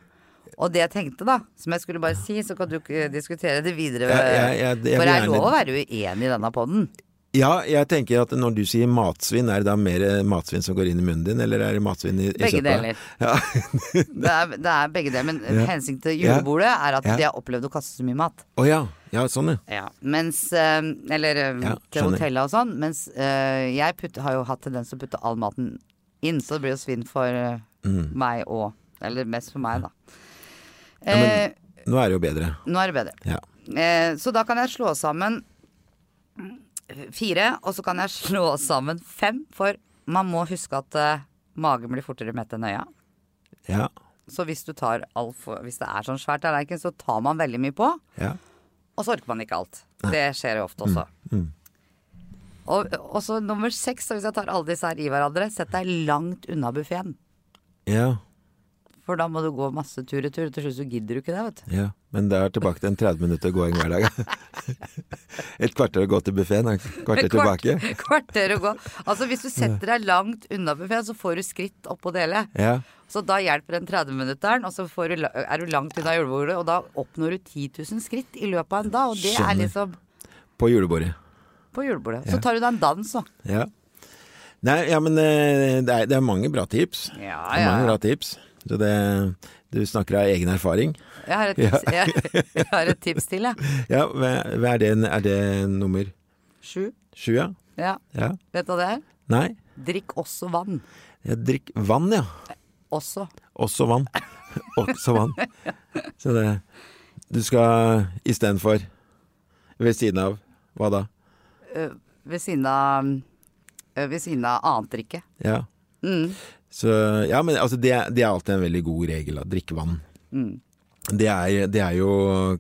Og 0.59 0.71
det 0.73 0.81
jeg 0.85 0.91
tenkte, 0.95 1.27
da, 1.27 1.37
som 1.59 1.75
jeg 1.75 1.83
skulle 1.83 2.01
bare 2.03 2.17
si, 2.19 2.39
så 2.47 2.55
kan 2.59 2.71
du 2.71 2.79
diskutere 3.13 3.61
det 3.63 3.75
videre. 3.77 4.09
Ja, 4.09 4.23
jeg- 4.49 4.59
ja, 4.63 4.71
det, 4.75 4.95
For 4.97 5.05
det 5.07 5.15
er 5.19 5.27
lov 5.29 5.47
å 5.47 5.53
være 5.53 5.75
uenig 5.83 6.27
i 6.27 6.31
denne 6.33 6.51
poden. 6.55 6.89
Ja, 7.33 7.61
jeg 7.63 7.87
tenker 7.87 8.25
at 8.25 8.33
når 8.35 8.55
du 8.57 8.65
sier 8.67 8.89
matsvinn, 8.91 9.47
er 9.55 9.63
det 9.63 9.69
da 9.69 9.77
mer 9.79 10.03
matsvinn 10.27 10.65
som 10.67 10.75
går 10.75 10.89
inn 10.91 10.99
i 10.99 11.05
munnen 11.07 11.23
din, 11.29 11.39
eller 11.45 11.63
er 11.63 11.77
det 11.77 11.83
matsvinn 11.87 12.19
i, 12.19 12.25
i 12.27 12.33
Begge 12.35 12.59
søpla? 12.59 12.73
deler. 12.73 12.97
Ja. 13.23 13.35
Det 14.25 14.33
er, 14.33 14.51
det 14.57 14.73
er 14.73 14.89
begge 14.97 15.13
deler. 15.15 15.27
Men 15.29 15.39
Ja. 15.47 15.67
hensikten 15.69 16.01
til 16.09 16.17
julebordet 16.25 16.67
er 16.73 16.97
at 16.99 17.07
Ja. 17.07 17.15
de 17.21 17.23
har 17.29 17.39
opplevd 17.39 17.69
å 17.69 17.71
kaste 17.71 18.01
så 18.01 18.07
mye 18.09 18.19
mat. 18.19 18.43
Å 18.59 18.65
ja. 18.67 18.81
ja, 19.15 19.23
sånn 19.31 19.53
ja. 19.53 19.59
Ja, 19.71 19.85
mens 20.03 20.41
eh, 20.53 20.81
Eller 21.15 21.39
eh, 21.45 21.77
til 21.95 22.09
hotellet 22.09 22.43
og 22.49 22.51
sånn. 22.51 22.75
Mens 22.83 23.05
eh, 23.15 23.71
jeg 23.79 23.97
putter, 24.03 24.27
har 24.27 24.35
jo 24.41 24.43
hatt 24.51 24.63
tendens 24.67 24.91
til 24.91 24.99
å 24.99 25.03
putte 25.05 25.23
all 25.23 25.39
maten 25.39 25.77
inn, 26.27 26.41
så 26.43 26.57
det 26.59 26.65
blir 26.67 26.75
jo 26.75 26.83
svinn 26.83 27.07
for 27.07 27.27
eh, 27.31 27.59
Mm. 27.87 28.11
meg 28.13 28.43
òg. 28.45 28.75
Eller 29.01 29.25
mest 29.25 29.53
for 29.55 29.63
meg, 29.65 29.87
da. 29.87 29.89
Men- 31.07 31.23
Eh, 31.25 31.87
Nå 31.87 31.97
er 31.97 32.11
det 32.11 32.13
jo 32.13 32.21
bedre. 32.27 32.49
nå 32.67 32.77
er 32.83 32.91
det 32.91 32.95
bedre. 32.99 33.15
Ja. 33.25 33.39
Eh, 33.73 34.17
så 34.21 34.33
da 34.35 34.43
kan 34.45 34.59
jeg 34.61 34.69
slå 34.75 34.91
sammen 34.99 35.39
fire, 37.15 37.53
og 37.63 37.75
så 37.77 37.85
kan 37.87 38.01
jeg 38.03 38.13
slå 38.15 38.45
sammen 38.61 39.01
fem. 39.03 39.45
For 39.55 39.79
man 40.11 40.29
må 40.31 40.45
huske 40.49 40.79
at 40.79 40.99
uh, 40.99 41.27
magen 41.61 41.93
blir 41.93 42.05
fortere 42.07 42.35
mett 42.37 42.53
enn 42.57 42.67
øya. 42.69 42.85
Ja. 43.71 43.89
Så 44.31 44.47
hvis 44.47 44.63
du 44.67 44.73
tar 44.77 45.05
alt 45.19 45.37
for, 45.39 45.59
Hvis 45.67 45.81
det 45.81 45.89
er 45.91 46.07
sånn 46.07 46.21
svært 46.21 46.45
tallerken, 46.45 46.79
så 46.79 46.93
tar 46.95 47.21
man 47.27 47.41
veldig 47.41 47.61
mye 47.63 47.77
på. 47.77 47.91
ja. 48.21 48.37
Og 48.99 49.07
så 49.07 49.15
orker 49.15 49.31
man 49.31 49.41
ikke 49.41 49.57
alt. 49.57 49.79
Det 50.13 50.27
skjer 50.37 50.59
jo 50.59 50.67
ofte 50.67 50.85
også. 50.85 51.07
Mm. 51.31 51.47
Og, 52.69 52.97
og 53.01 53.23
så 53.25 53.39
nummer 53.41 53.73
seks, 53.73 54.05
så 54.07 54.17
hvis 54.17 54.27
jeg 54.29 54.37
tar 54.37 54.51
alle 54.53 54.69
disse 54.69 54.85
her 54.85 54.99
i 55.01 55.07
hverandre, 55.09 55.47
sett 55.49 55.73
deg 55.73 55.89
langt 56.09 56.45
unna 56.53 56.69
buffeen. 56.75 57.15
Ja. 57.89 58.19
For 59.11 59.19
da 59.19 59.27
må 59.27 59.43
du 59.43 59.49
gå 59.57 59.69
masse 59.75 60.05
tur 60.07 60.23
i 60.23 60.31
tur, 60.31 60.47
og 60.47 60.55
Til 60.55 60.63
slutt 60.69 60.77
så 60.79 60.85
gidder 60.87 61.19
du 61.19 61.21
ikke 61.25 61.35
det, 61.35 61.43
vet 61.49 61.63
du. 61.65 61.73
ja. 61.81 61.89
Men 62.15 62.27
det 62.31 62.39
er 62.43 62.51
tilbake 62.51 62.81
til 62.83 62.89
en 62.91 62.97
30 62.99 63.21
minutter 63.23 63.53
gåing 63.55 63.75
hver 63.79 63.91
dag. 63.93 64.07
Et 65.63 65.75
kvarter 65.79 66.03
å 66.03 66.09
gå 66.11 66.19
til 66.27 66.35
buffeen, 66.35 66.67
kvarter 67.07 67.29
tilbake. 67.31 67.77
Kvarter 68.01 68.55
å 68.57 68.59
gå. 68.65 68.73
Altså 69.05 69.29
hvis 69.31 69.45
du 69.47 69.51
setter 69.53 69.93
deg 69.93 70.07
langt 70.09 70.47
unna 70.51 70.75
buffeen, 70.79 71.05
så 71.07 71.15
får 71.15 71.39
du 71.39 71.45
skritt 71.47 71.87
oppå 71.93 72.11
det 72.17 72.25
hele. 72.25 72.43
Ja. 72.59 72.73
Så 73.11 73.23
da 73.27 73.39
hjelper 73.43 73.79
den 73.79 73.87
30-minutteren, 73.87 74.67
og 74.67 74.75
så 74.75 74.89
får 74.91 75.15
du, 75.15 75.27
er 75.31 75.63
du 75.63 75.71
langt 75.71 75.95
unna 76.03 76.17
julebordet, 76.19 76.59
og 76.59 76.67
da 76.67 76.81
oppnår 76.99 77.37
du 77.37 77.39
10 77.47 77.69
000 77.95 78.03
skritt 78.05 78.39
i 78.43 78.51
løpet 78.51 78.75
av 78.81 78.87
en 78.89 78.95
dag. 78.99 79.15
Og 79.15 79.23
det 79.23 79.35
Skjønner. 79.37 79.51
er 79.55 79.61
liksom 79.63 79.95
På 80.59 80.71
julebordet. 80.71 81.13
på 81.75 81.87
julebordet. 81.87 82.25
Så 82.31 82.43
tar 82.43 82.59
du 82.59 82.65
deg 82.65 82.73
en 82.75 82.83
dans, 82.83 83.15
da. 83.21 83.23
Ja. 83.47 83.67
Nei, 84.67 84.81
ja, 84.91 84.99
men 85.01 85.15
eh, 85.17 85.79
det 85.87 85.95
er, 85.95 86.11
det 86.11 86.19
er 86.19 86.27
mange 86.27 86.51
bra 86.53 86.67
tips. 86.69 87.07
Ja, 87.17 87.39
Ja, 87.39 87.43
Det 87.55 87.63
er 87.63 87.71
mange 87.71 87.87
bra 87.87 87.99
tips. 88.03 88.35
Så 88.69 88.77
det, 88.81 88.91
du 89.73 89.81
snakker 89.89 90.19
av 90.21 90.29
egen 90.35 90.49
erfaring. 90.53 90.93
Jeg 91.27 91.37
har 91.41 91.53
et 91.53 91.57
tips, 91.57 91.85
jeg, 91.95 92.45
jeg 92.55 92.67
har 92.73 92.91
et 92.93 93.01
tips 93.01 93.27
til, 93.31 93.47
jeg. 93.49 93.71
Ja, 93.95 94.03
hva 94.13 94.33
hva 94.61 94.75
er 94.75 94.83
det, 94.83 94.91
er 95.09 95.25
det 95.25 95.39
nummer 95.73 96.11
Sju. 96.61 96.91
sju, 97.17 97.33
ja? 97.39 97.47
Ja. 97.81 97.95
ja? 98.13 98.33
Vet 98.53 98.67
du 98.69 98.75
hva 98.75 98.79
det 98.83 98.89
er? 98.97 99.03
Nei? 99.33 99.47
Drikk 99.81 100.13
også 100.21 100.51
vann. 100.53 100.83
Ja, 101.25 101.37
drikk 101.39 101.71
vann, 101.77 102.11
ja. 102.13 102.25
Også. 102.93 103.25
Også 103.55 103.87
vann. 103.89 104.07
Også 104.83 105.13
vann. 105.15 105.31
Så 106.19 106.33
det 106.35 106.45
Du 107.31 107.39
skal 107.47 108.09
istedenfor 108.27 108.83
Ved 109.79 109.95
siden 109.95 110.19
av 110.19 110.39
hva 110.75 110.89
da? 110.91 111.01
øh, 111.79 111.93
ved 112.27 112.43
siden 112.43 112.67
av 112.67 113.07
øh, 113.07 114.09
Ved 114.11 114.19
siden 114.25 114.45
av 114.51 114.59
annet 114.67 114.91
drikke. 114.97 115.21
Ja. 115.45 115.61
Mm. 116.03 116.35
Så 116.71 116.89
Ja, 117.29 117.43
men 117.43 117.57
altså, 117.59 117.77
det, 117.77 117.93
det 118.15 118.23
er 118.23 118.31
alltid 118.31 118.55
en 118.55 118.67
veldig 118.67 118.83
god 118.87 119.09
regel, 119.11 119.41
å 119.43 119.47
Drikke 119.49 119.77
vann. 119.77 119.97
Mm. 120.31 120.61
Det 121.11 121.27
er, 121.27 121.67
det 121.73 121.81
er 121.83 121.97
jo, 121.99 122.11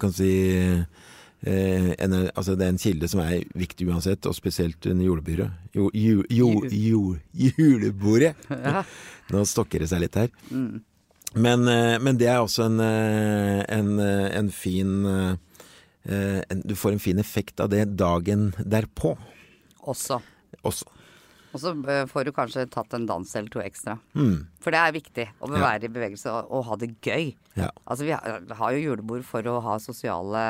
kan 0.00 0.12
si 0.16 0.32
eh, 0.58 1.90
en, 2.02 2.14
altså 2.34 2.56
det 2.58 2.66
er 2.66 2.72
en 2.74 2.80
kilde 2.80 3.08
som 3.08 3.22
er 3.22 3.44
viktig 3.56 3.86
uansett, 3.88 4.26
og 4.26 4.34
spesielt 4.34 4.84
under 4.90 5.06
julebordet. 5.06 5.50
Jo, 5.76 5.90
ju, 5.94 6.24
jo, 6.28 6.50
jo, 6.66 7.02
julebordet! 7.32 8.34
Ja. 8.50 8.84
Nå 9.30 9.44
stokker 9.46 9.84
det 9.84 9.86
seg 9.92 10.02
litt 10.02 10.16
her. 10.18 10.32
Mm. 10.50 10.80
Men, 11.38 11.68
eh, 11.70 11.96
men 12.02 12.18
det 12.18 12.26
er 12.32 12.40
også 12.42 12.66
en, 12.66 12.80
eh, 12.82 13.60
en, 13.70 13.92
en 14.00 14.50
fin 14.50 14.96
en, 16.10 16.62
Du 16.64 16.72
får 16.74 16.96
en 16.96 17.02
fin 17.02 17.18
effekt 17.20 17.60
av 17.60 17.68
det 17.70 17.84
dagen 18.00 18.48
derpå 18.58 19.12
Også. 19.84 20.16
også. 20.64 20.88
Og 21.52 21.58
så 21.62 21.72
får 22.10 22.24
du 22.28 22.30
kanskje 22.36 22.66
tatt 22.70 22.92
en 22.94 23.06
dans 23.08 23.34
eller 23.36 23.50
to 23.50 23.58
ekstra. 23.62 23.96
Mm, 24.14 24.46
For 24.62 24.70
det 24.70 24.80
er 24.80 24.92
viktig 24.94 25.24
å 25.42 25.48
være 25.50 25.88
i 25.88 25.92
bevegelse 25.92 26.30
og, 26.30 26.50
og 26.54 26.64
ha 26.68 26.76
det 26.78 26.92
gøy. 27.02 27.32
ja. 27.58 27.70
Altså 27.86 28.06
vi 28.06 28.12
har, 28.14 28.42
har 28.60 28.72
jo 28.76 28.84
julebord 28.84 29.24
for 29.26 29.42
å 29.50 29.56
ha 29.64 29.78
sosiale 29.82 30.44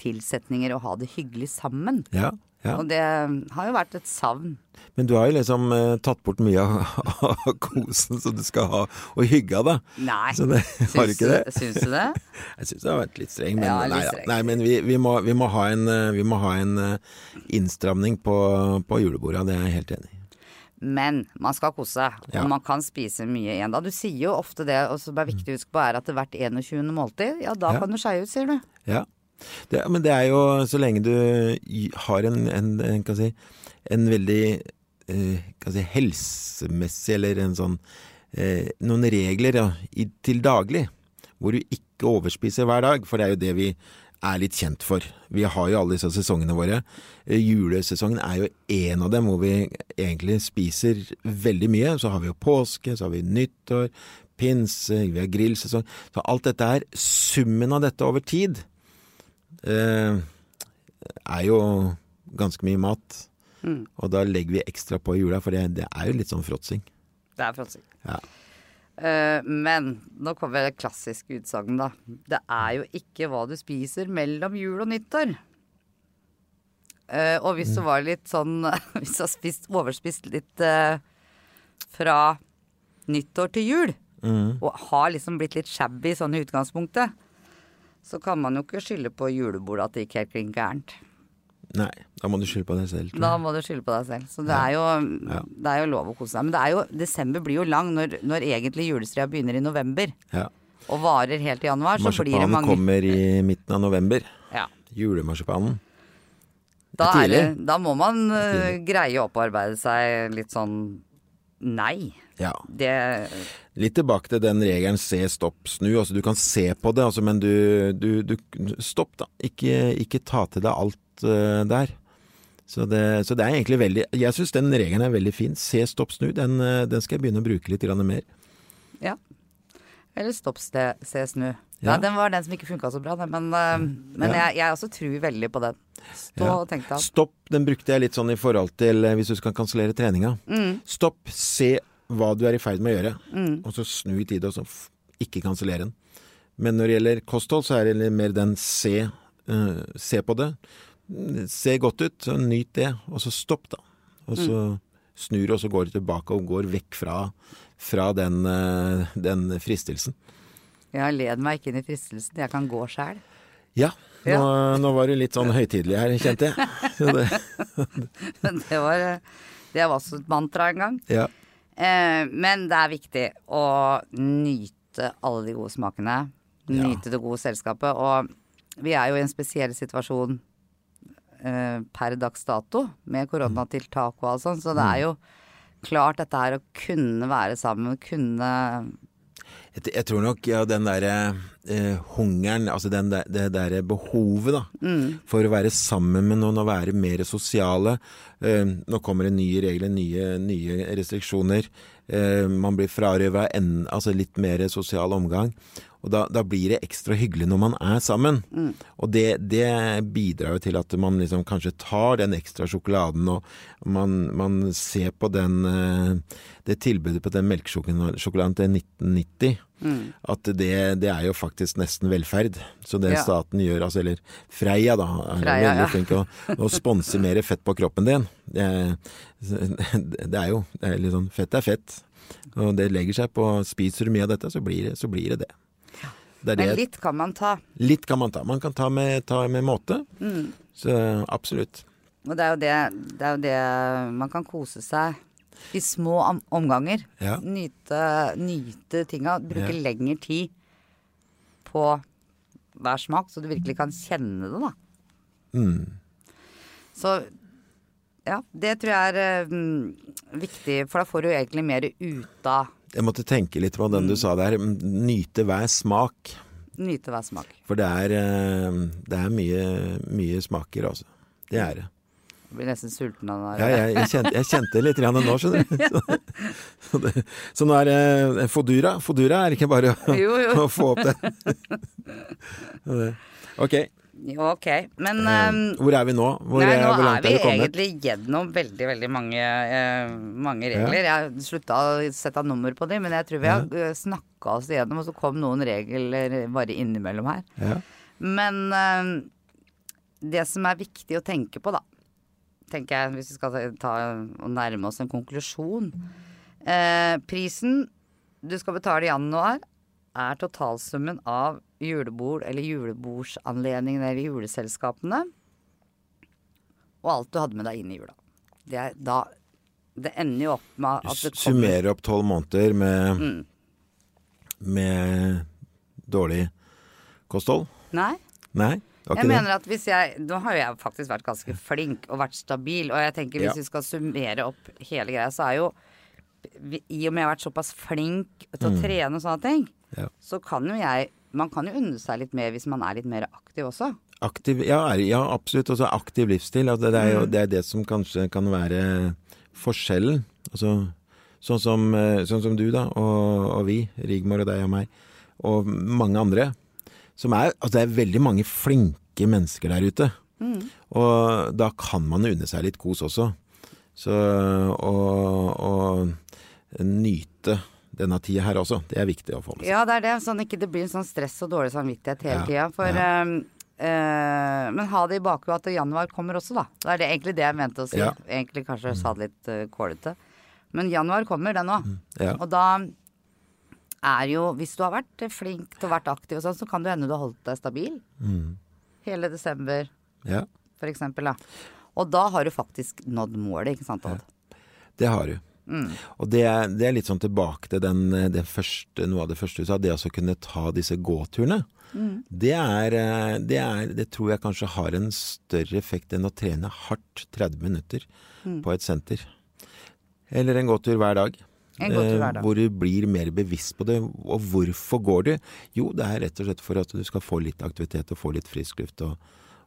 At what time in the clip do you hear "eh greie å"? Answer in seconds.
108.34-109.28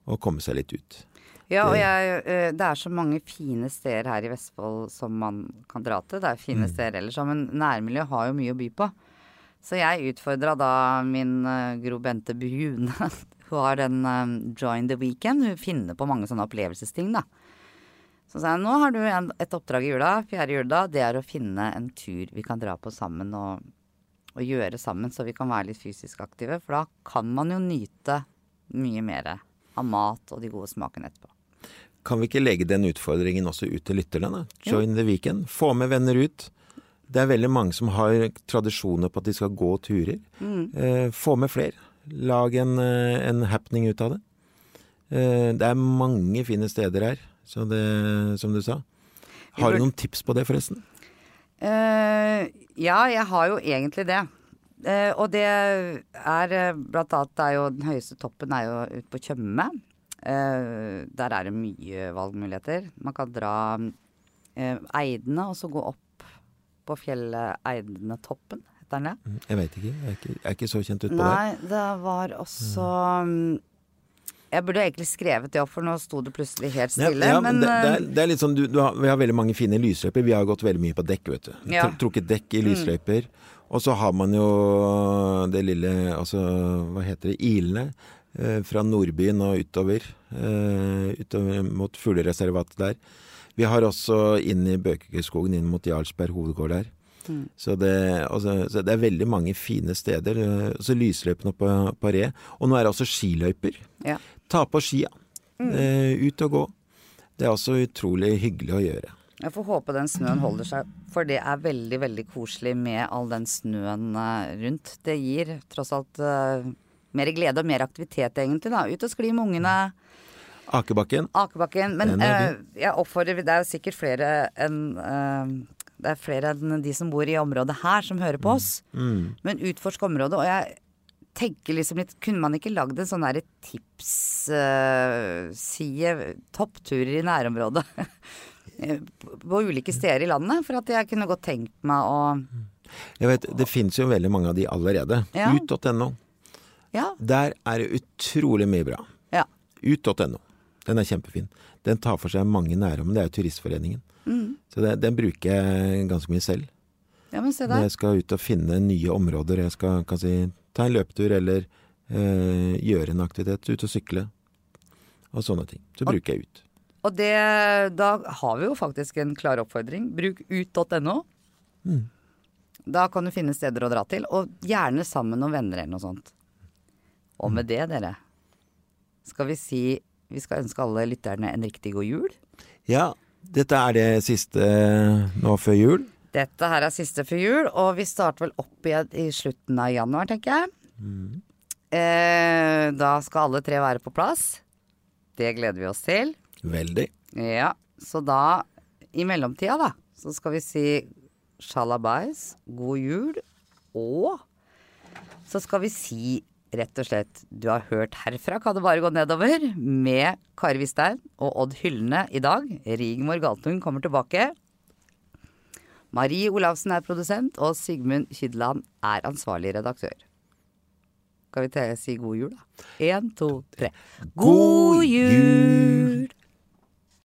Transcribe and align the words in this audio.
og 0.07 0.19
komme 0.19 0.41
seg 0.41 0.55
litt 0.57 0.73
ut. 0.73 1.05
Ja, 1.53 1.67
og 1.69 1.75
jeg, 1.77 2.13
eh, 2.25 2.49
det 2.55 2.65
er 2.65 2.79
så 2.79 2.89
mange 2.89 3.19
fine 3.21 3.69
steder 3.69 4.09
her 4.09 4.25
i 4.25 4.31
Vestfold 4.31 4.87
som 4.89 5.13
man 5.21 5.43
kan 5.69 5.85
dra 5.85 5.99
til. 6.01 6.21
Det 6.23 6.31
er 6.31 6.41
fine 6.41 6.69
steder 6.71 6.97
ellers 6.99 7.19
òg, 7.21 7.29
men 7.29 7.43
nærmiljøet 7.61 8.09
har 8.09 8.29
jo 8.29 8.37
mye 8.39 8.55
å 8.55 8.57
by 8.57 8.69
på. 8.73 8.87
Så 9.63 9.77
jeg 9.79 10.11
utfordra 10.11 10.55
da 10.59 10.71
min 11.07 11.43
eh, 11.47 11.77
Gro 11.83 11.99
Bente 12.03 12.35
Brune. 12.35 12.91
Hun 13.49 13.61
har 13.61 13.77
den 13.79 14.01
eh, 14.09 14.33
Join 14.59 14.89
the 14.89 14.97
Weekend. 14.99 15.45
Hun 15.45 15.59
finner 15.61 15.99
på 15.99 16.07
mange 16.09 16.27
sånne 16.29 16.47
opplevelsesting, 16.49 17.13
da. 17.15 17.23
Så 18.31 18.41
sa 18.41 18.55
jeg 18.55 18.63
nå 18.63 18.73
har 18.81 18.95
du 18.95 18.99
en, 19.05 19.29
et 19.37 19.53
oppdrag 19.53 19.85
i 19.85 19.91
jula, 19.93 20.15
fjerde 20.25 20.57
juledag. 20.57 20.89
Det 20.95 21.03
er 21.05 21.19
å 21.19 21.25
finne 21.25 21.69
en 21.77 21.91
tur 21.93 22.33
vi 22.33 22.45
kan 22.45 22.61
dra 22.61 22.73
på 22.81 22.91
sammen 22.91 23.29
og, 23.37 23.61
og 24.33 24.41
gjøre 24.41 24.79
sammen, 24.81 25.13
så 25.13 25.27
vi 25.27 25.35
kan 25.37 25.51
være 25.53 25.69
litt 25.69 25.81
fysisk 25.83 26.23
aktive. 26.25 26.57
For 26.63 26.79
da 26.79 26.83
kan 27.05 27.29
man 27.29 27.53
jo 27.53 27.61
nyte 27.61 28.23
mye 28.73 29.05
mer 29.05 29.35
av 29.37 29.85
mat 29.85 30.33
og 30.33 30.41
de 30.41 30.49
gode 30.49 30.71
smakene 30.73 31.11
etterpå. 31.11 31.32
Kan 32.03 32.19
vi 32.19 32.27
ikke 32.27 32.43
legge 32.43 32.67
den 32.67 32.85
utfordringen 32.89 33.47
også 33.47 33.69
ut 33.71 33.83
til 33.87 34.01
lytterne? 34.01 34.43
Join 34.67 34.97
the 34.97 35.05
weekend. 35.07 35.47
Få 35.51 35.71
med 35.77 35.91
venner 35.93 36.17
ut. 36.19 36.49
Det 37.13 37.21
er 37.21 37.29
veldig 37.29 37.49
mange 37.51 37.75
som 37.77 37.91
har 37.93 38.29
tradisjoner 38.49 39.11
på 39.11 39.21
at 39.21 39.27
de 39.27 39.35
skal 39.37 39.53
gå 39.55 39.71
turer. 39.85 40.19
Eh, 40.41 41.09
få 41.13 41.35
med 41.39 41.51
flere. 41.53 41.77
Lag 42.09 42.55
en, 42.55 42.77
eh, 42.79 43.27
en 43.29 43.43
happening 43.47 43.87
ut 43.87 44.01
av 44.01 44.15
det. 44.15 44.21
Eh, 45.11 45.51
det 45.53 45.61
er 45.61 45.75
mange 45.75 46.43
fine 46.43 46.67
steder 46.69 47.01
her, 47.01 47.19
så 47.45 47.67
det, 47.69 48.39
som 48.39 48.53
du 48.53 48.61
sa. 48.61 48.81
Har 49.59 49.71
du 49.71 49.79
noen 49.79 49.93
tips 49.93 50.23
på 50.23 50.33
det, 50.33 50.47
forresten? 50.49 50.81
Uh, 51.61 52.49
ja, 52.75 53.05
jeg 53.07 53.23
har 53.29 53.47
jo 53.47 53.59
egentlig 53.61 54.07
det. 54.09 54.23
Uh, 54.83 55.13
og 55.15 55.29
det 55.31 55.45
er 55.45 56.73
blant 56.75 57.13
annet 57.15 57.39
er 57.39 57.51
jo 57.55 57.69
Den 57.71 57.85
høyeste 57.87 58.17
toppen 58.19 58.51
er 58.51 58.65
jo 58.65 58.79
ute 58.97 59.07
på 59.13 59.21
Tjøme. 59.21 59.69
Eh, 60.23 61.03
der 61.11 61.35
er 61.35 61.49
det 61.49 61.53
mye 61.55 62.07
valgmuligheter. 62.15 62.87
Man 63.03 63.15
kan 63.15 63.31
dra 63.33 63.55
uh, 63.75 64.77
Eidene 64.95 65.49
og 65.51 65.57
så 65.59 65.67
gå 65.71 65.83
opp 65.83 65.99
på 66.87 66.95
fjellet 66.99 67.59
Eidene-toppen, 67.67 68.63
heter 68.79 69.03
den 69.03 69.09
det? 69.11 69.43
Jeg 69.49 69.59
veit 69.59 69.77
ikke. 69.79 69.93
Ikke, 70.13 70.31
jeg 70.31 70.47
er 70.47 70.57
ikke 70.57 70.71
så 70.71 70.81
kjent 70.83 71.05
utpå 71.07 71.19
det. 71.19 71.27
Nei, 71.27 71.69
det 71.73 71.85
var 72.03 72.35
også 72.39 72.87
mm, 73.27 73.53
Jeg 74.53 74.65
burde 74.67 74.83
egentlig 74.83 75.07
skrevet 75.09 75.53
det 75.53 75.63
opp, 75.63 75.71
for 75.73 75.87
nå 75.87 75.95
sto 75.99 76.21
det 76.23 76.35
plutselig 76.35 76.71
helt 76.75 76.95
stille. 76.95 77.31
ja, 77.33 77.39
men 77.43 77.59
det, 77.63 77.67
det, 77.67 77.77
eh, 77.91 77.95
er, 77.97 78.07
det 78.07 78.23
er 78.23 78.31
litt 78.31 78.43
sånn, 78.43 78.55
du, 78.55 78.65
du 78.71 78.79
har, 78.83 78.99
Vi 78.99 79.11
har 79.11 79.19
veldig 79.19 79.37
mange 79.43 79.55
fine 79.57 79.79
lysløyper. 79.81 80.27
Vi 80.27 80.35
har 80.35 80.47
gått 80.47 80.63
veldig 80.63 80.83
mye 80.83 80.99
på 80.99 81.07
dekk, 81.11 81.35
vet 81.35 81.51
du. 81.51 81.55
Ja. 81.75 81.89
Trukket 81.99 82.27
dekk 82.29 82.59
i 82.59 82.63
lysløyper. 82.67 83.31
Og 83.73 83.81
så 83.81 83.95
har 83.97 84.13
man 84.13 84.35
jo 84.35 84.47
det 85.51 85.63
lille 85.65 85.93
Altså, 86.13 86.43
hva 86.93 87.03
heter 87.03 87.33
det? 87.33 87.39
Ilene. 87.43 87.89
Eh, 88.33 88.61
fra 88.65 88.81
Nordbyen 88.81 89.41
og 89.45 89.59
utover. 89.61 90.01
Eh, 90.33 91.13
utover 91.21 91.61
mot 91.69 91.93
fuglereservatet 91.99 92.77
der. 92.81 92.95
Vi 93.55 93.63
har 93.69 93.85
også 93.85 94.39
inn 94.41 94.65
i 94.65 94.77
Bøkeskogen, 94.81 95.53
inn 95.53 95.67
mot 95.69 95.85
Jarlsberg 95.85 96.33
hovedgård 96.33 96.73
der. 96.73 96.91
Så, 97.55 97.77
det, 97.79 97.93
altså, 98.27 98.65
så 98.67 98.81
det 98.83 98.91
er 98.97 99.03
veldig 99.05 99.27
mange 99.31 99.53
fine 99.55 99.93
steder. 99.95 100.35
Eh, 100.43 100.73
Så 100.83 100.95
lysløypene 100.97 101.53
på, 101.55 101.69
på 102.01 102.11
Re. 102.11 102.31
Og 102.59 102.67
nå 102.67 102.75
er 102.79 102.83
det 102.87 102.91
også 102.95 103.07
skiløyper. 103.07 103.77
ja. 104.05 104.17
Ta 104.51 104.65
på 104.69 104.81
skia. 104.83 105.07
Eh, 105.61 106.17
ut 106.27 106.41
og 106.45 106.51
gå. 106.51 106.63
Det 107.39 107.45
er 107.47 107.53
også 107.53 107.77
utrolig 107.85 108.33
hyggelig 108.41 108.73
å 108.75 108.81
gjøre. 108.83 109.13
Jeg 109.43 109.51
får 109.55 109.65
håpe 109.65 109.93
den 109.95 110.07
snøen 110.11 110.39
holder 110.43 110.67
seg, 110.67 110.91
for 111.11 111.25
det 111.25 111.39
er 111.41 111.57
veldig, 111.63 111.97
veldig 112.03 112.25
koselig 112.33 112.75
med 112.77 113.07
all 113.09 113.29
den 113.31 113.47
snøen 113.49 114.11
rundt. 114.61 114.97
Det 115.03 115.15
gir 115.19 115.55
tross 115.73 115.91
alt 115.95 116.19
mer 117.13 117.31
glede 117.35 117.61
og 117.61 117.69
mer 117.69 117.85
aktivitet, 117.85 118.37
egentlig. 118.41 118.71
da. 118.73 118.85
Ut 118.89 119.05
og 119.05 119.11
skli 119.13 119.31
med 119.31 119.43
ungene. 119.47 119.75
Akebakken. 120.73 121.29
Akebakken. 121.37 121.97
Men 121.99 122.21
eh, 122.23 122.53
jeg 122.79 122.95
oppfordrer 122.95 123.43
Det 123.43 123.51
er 123.51 123.63
jo 123.63 123.67
sikkert 123.69 123.97
flere 123.99 124.29
enn 124.55 124.77
eh, 124.97 125.47
det 126.03 126.09
er 126.11 126.19
flere 126.19 126.51
enn 126.51 126.81
de 126.83 126.93
som 126.95 127.09
bor 127.13 127.27
i 127.29 127.37
området 127.39 127.75
her, 127.79 128.01
som 128.03 128.19
hører 128.19 128.39
på 128.41 128.49
oss. 128.57 128.83
Mm. 128.91 129.35
Men 129.47 129.61
utforsk 129.71 130.03
området. 130.03 130.35
Og 130.39 130.45
jeg 130.47 130.63
tenker 131.33 131.73
liksom 131.77 131.97
litt 132.01 132.13
Kunne 132.21 132.41
man 132.43 132.55
ikke 132.57 132.73
lagd 132.73 132.99
en 132.99 133.09
sånn 133.09 133.25
derre 133.25 133.43
tipsside, 133.65 134.51
toppturer 136.55 137.13
i 137.19 137.25
nærområdet? 137.25 137.85
på 139.43 139.61
ulike 139.61 139.93
steder 139.93 140.21
i 140.25 140.27
landet. 140.31 140.65
For 140.67 140.73
at 140.81 140.89
jeg 140.95 141.09
kunne 141.11 141.29
godt 141.29 141.45
tenkt 141.45 141.75
meg 141.87 142.01
å 142.03 142.17
Jeg 143.21 143.27
vet, 143.31 143.43
Det 143.57 143.67
finnes 143.69 143.97
jo 143.97 144.07
veldig 144.11 144.31
mange 144.33 144.49
av 144.51 144.55
de 144.59 144.67
allerede. 144.69 145.23
Ja. 145.37 145.53
Ut.no. 145.53 146.13
Ja. 146.93 147.07
Der 147.19 147.53
er 147.65 147.77
det 147.83 148.01
utrolig 148.01 148.67
mye 148.69 148.85
bra. 148.85 148.99
ja. 149.33 149.45
Ut.no. 149.83 150.37
Den 150.85 150.99
er 150.99 151.03
kjempefin. 151.07 151.47
Den 151.83 151.97
tar 151.97 152.17
for 152.19 152.29
seg 152.31 152.45
mange 152.47 152.75
nærområder. 152.75 153.13
Det 153.13 153.21
er 153.21 153.27
jo 153.29 153.35
Turistforeningen. 153.41 154.01
Mm. 154.25 154.57
Så 154.71 154.81
det, 154.83 154.93
den 155.03 155.15
bruker 155.15 155.49
jeg 155.57 156.07
ganske 156.09 156.31
mye 156.31 156.41
selv. 156.43 156.67
ja, 157.31 157.41
men 157.41 157.51
se 157.55 157.67
Når 157.67 157.81
jeg 157.87 157.91
skal 157.91 158.19
ut 158.19 158.31
og 158.35 158.39
finne 158.39 158.79
nye 158.79 159.09
områder. 159.11 159.57
Jeg 159.65 159.71
skal 159.75 160.03
kan 160.07 160.17
si, 160.21 160.51
ta 160.73 160.85
en 160.85 160.93
løpetur 160.93 161.31
eller 161.35 161.65
eh, 162.09 162.75
gjøre 162.83 163.11
en 163.15 163.23
aktivitet. 163.25 163.69
Ut 163.73 163.83
og 163.83 163.89
sykle. 163.91 164.25
Og 165.33 165.43
sånne 165.43 165.65
ting. 165.67 165.81
Så 165.97 166.05
Og- 166.05 166.13
bruker 166.13 166.33
jeg 166.35 166.45
ut. 166.45 166.63
Og 167.03 167.15
det, 167.17 167.95
da 167.97 168.17
har 168.23 168.57
vi 168.59 168.65
jo 168.69 168.75
faktisk 168.79 169.17
en 169.19 169.33
klar 169.35 169.57
oppfordring. 169.59 170.11
Bruk 170.15 170.39
ut.no. 170.49 171.25
Mm. 171.85 172.05
Da 172.85 173.07
kan 173.11 173.25
du 173.25 173.31
finne 173.31 173.53
steder 173.55 173.83
å 173.83 173.89
dra 173.91 174.03
til, 174.05 174.23
og 174.31 174.47
gjerne 174.63 175.03
sammen 175.03 175.39
med 175.39 175.51
venner 175.51 175.77
eller 175.83 175.91
noe 175.97 175.99
sånt. 175.99 176.31
Og 177.43 177.51
med 177.51 177.67
det, 177.67 177.81
dere, 177.91 178.15
skal 179.27 179.49
vi 179.51 179.59
si 179.59 179.83
vi 180.33 180.41
skal 180.41 180.63
ønske 180.63 180.81
alle 180.81 181.05
lytterne 181.11 181.51
en 181.53 181.65
riktig 181.65 181.93
god 181.93 182.07
jul. 182.07 182.31
Ja, 182.89 183.11
dette 183.53 183.77
er 183.77 183.95
det 183.97 184.07
siste 184.25 184.65
nå 185.43 185.55
før 185.61 185.77
jul. 185.77 186.05
Dette 186.33 186.69
her 186.69 186.87
er 186.87 186.93
siste 186.93 187.25
før 187.27 187.41
jul, 187.41 187.67
og 187.69 187.91
vi 187.99 188.07
starter 188.09 188.47
vel 188.47 188.55
opp 188.63 188.89
igjen 188.89 189.11
i 189.21 189.27
slutten 189.35 189.77
av 189.77 189.91
januar, 189.93 190.29
tenker 190.31 190.63
jeg. 190.63 190.71
Eh, 191.93 192.87
da 192.97 193.11
skal 193.21 193.49
alle 193.49 193.61
tre 193.65 193.81
være 193.83 194.01
på 194.01 194.13
plass. 194.15 194.63
Det 195.37 195.51
gleder 195.59 195.77
vi 195.77 195.89
oss 195.89 196.01
til. 196.05 196.33
Veldig. 196.65 197.05
Ja, 197.37 197.73
så 198.01 198.23
da, 198.25 198.63
i 199.13 199.25
mellomtida 199.29 199.77
da, 199.77 199.91
så 200.17 200.33
skal 200.33 200.55
vi 200.55 200.63
si 200.65 200.87
shalabais, 201.61 202.55
god 202.65 202.97
jul, 203.03 203.37
og 203.93 204.41
så 205.49 205.61
skal 205.61 205.83
vi 205.85 205.93
si 205.93 206.25
rett 206.77 206.99
og 207.01 207.07
slett 207.07 207.43
du 207.49 207.69
har 207.71 207.85
hørt 207.91 208.17
herfra, 208.23 208.59
kan 208.61 208.75
det 208.77 208.83
bare 208.85 209.03
gå 209.03 209.11
nedover, 209.13 209.69
med 209.77 210.41
Kari 210.59 210.81
Wistein 210.81 211.21
og 211.37 211.53
Odd 211.63 211.77
Hyllene 211.81 212.25
i 212.33 212.41
dag. 212.43 212.67
Rigmor 212.85 213.41
Galtung 213.43 213.79
kommer 213.83 214.03
tilbake. 214.03 214.51
Marie 216.13 216.51
Olavsen 216.53 216.93
er 216.93 217.05
produsent, 217.05 217.57
og 217.57 217.73
Sigmund 217.77 218.29
Kydland 218.33 218.83
er 219.01 219.25
ansvarlig 219.25 219.73
redaktør. 219.79 220.13
Skal 221.53 221.67
vi 221.69 221.87
si 222.01 222.15
god 222.17 222.37
jul, 222.37 222.53
da? 222.53 222.85
Én, 223.01 223.33
to, 223.37 223.49
tre. 223.77 223.91
God 224.37 225.03
jul! 225.05 226.29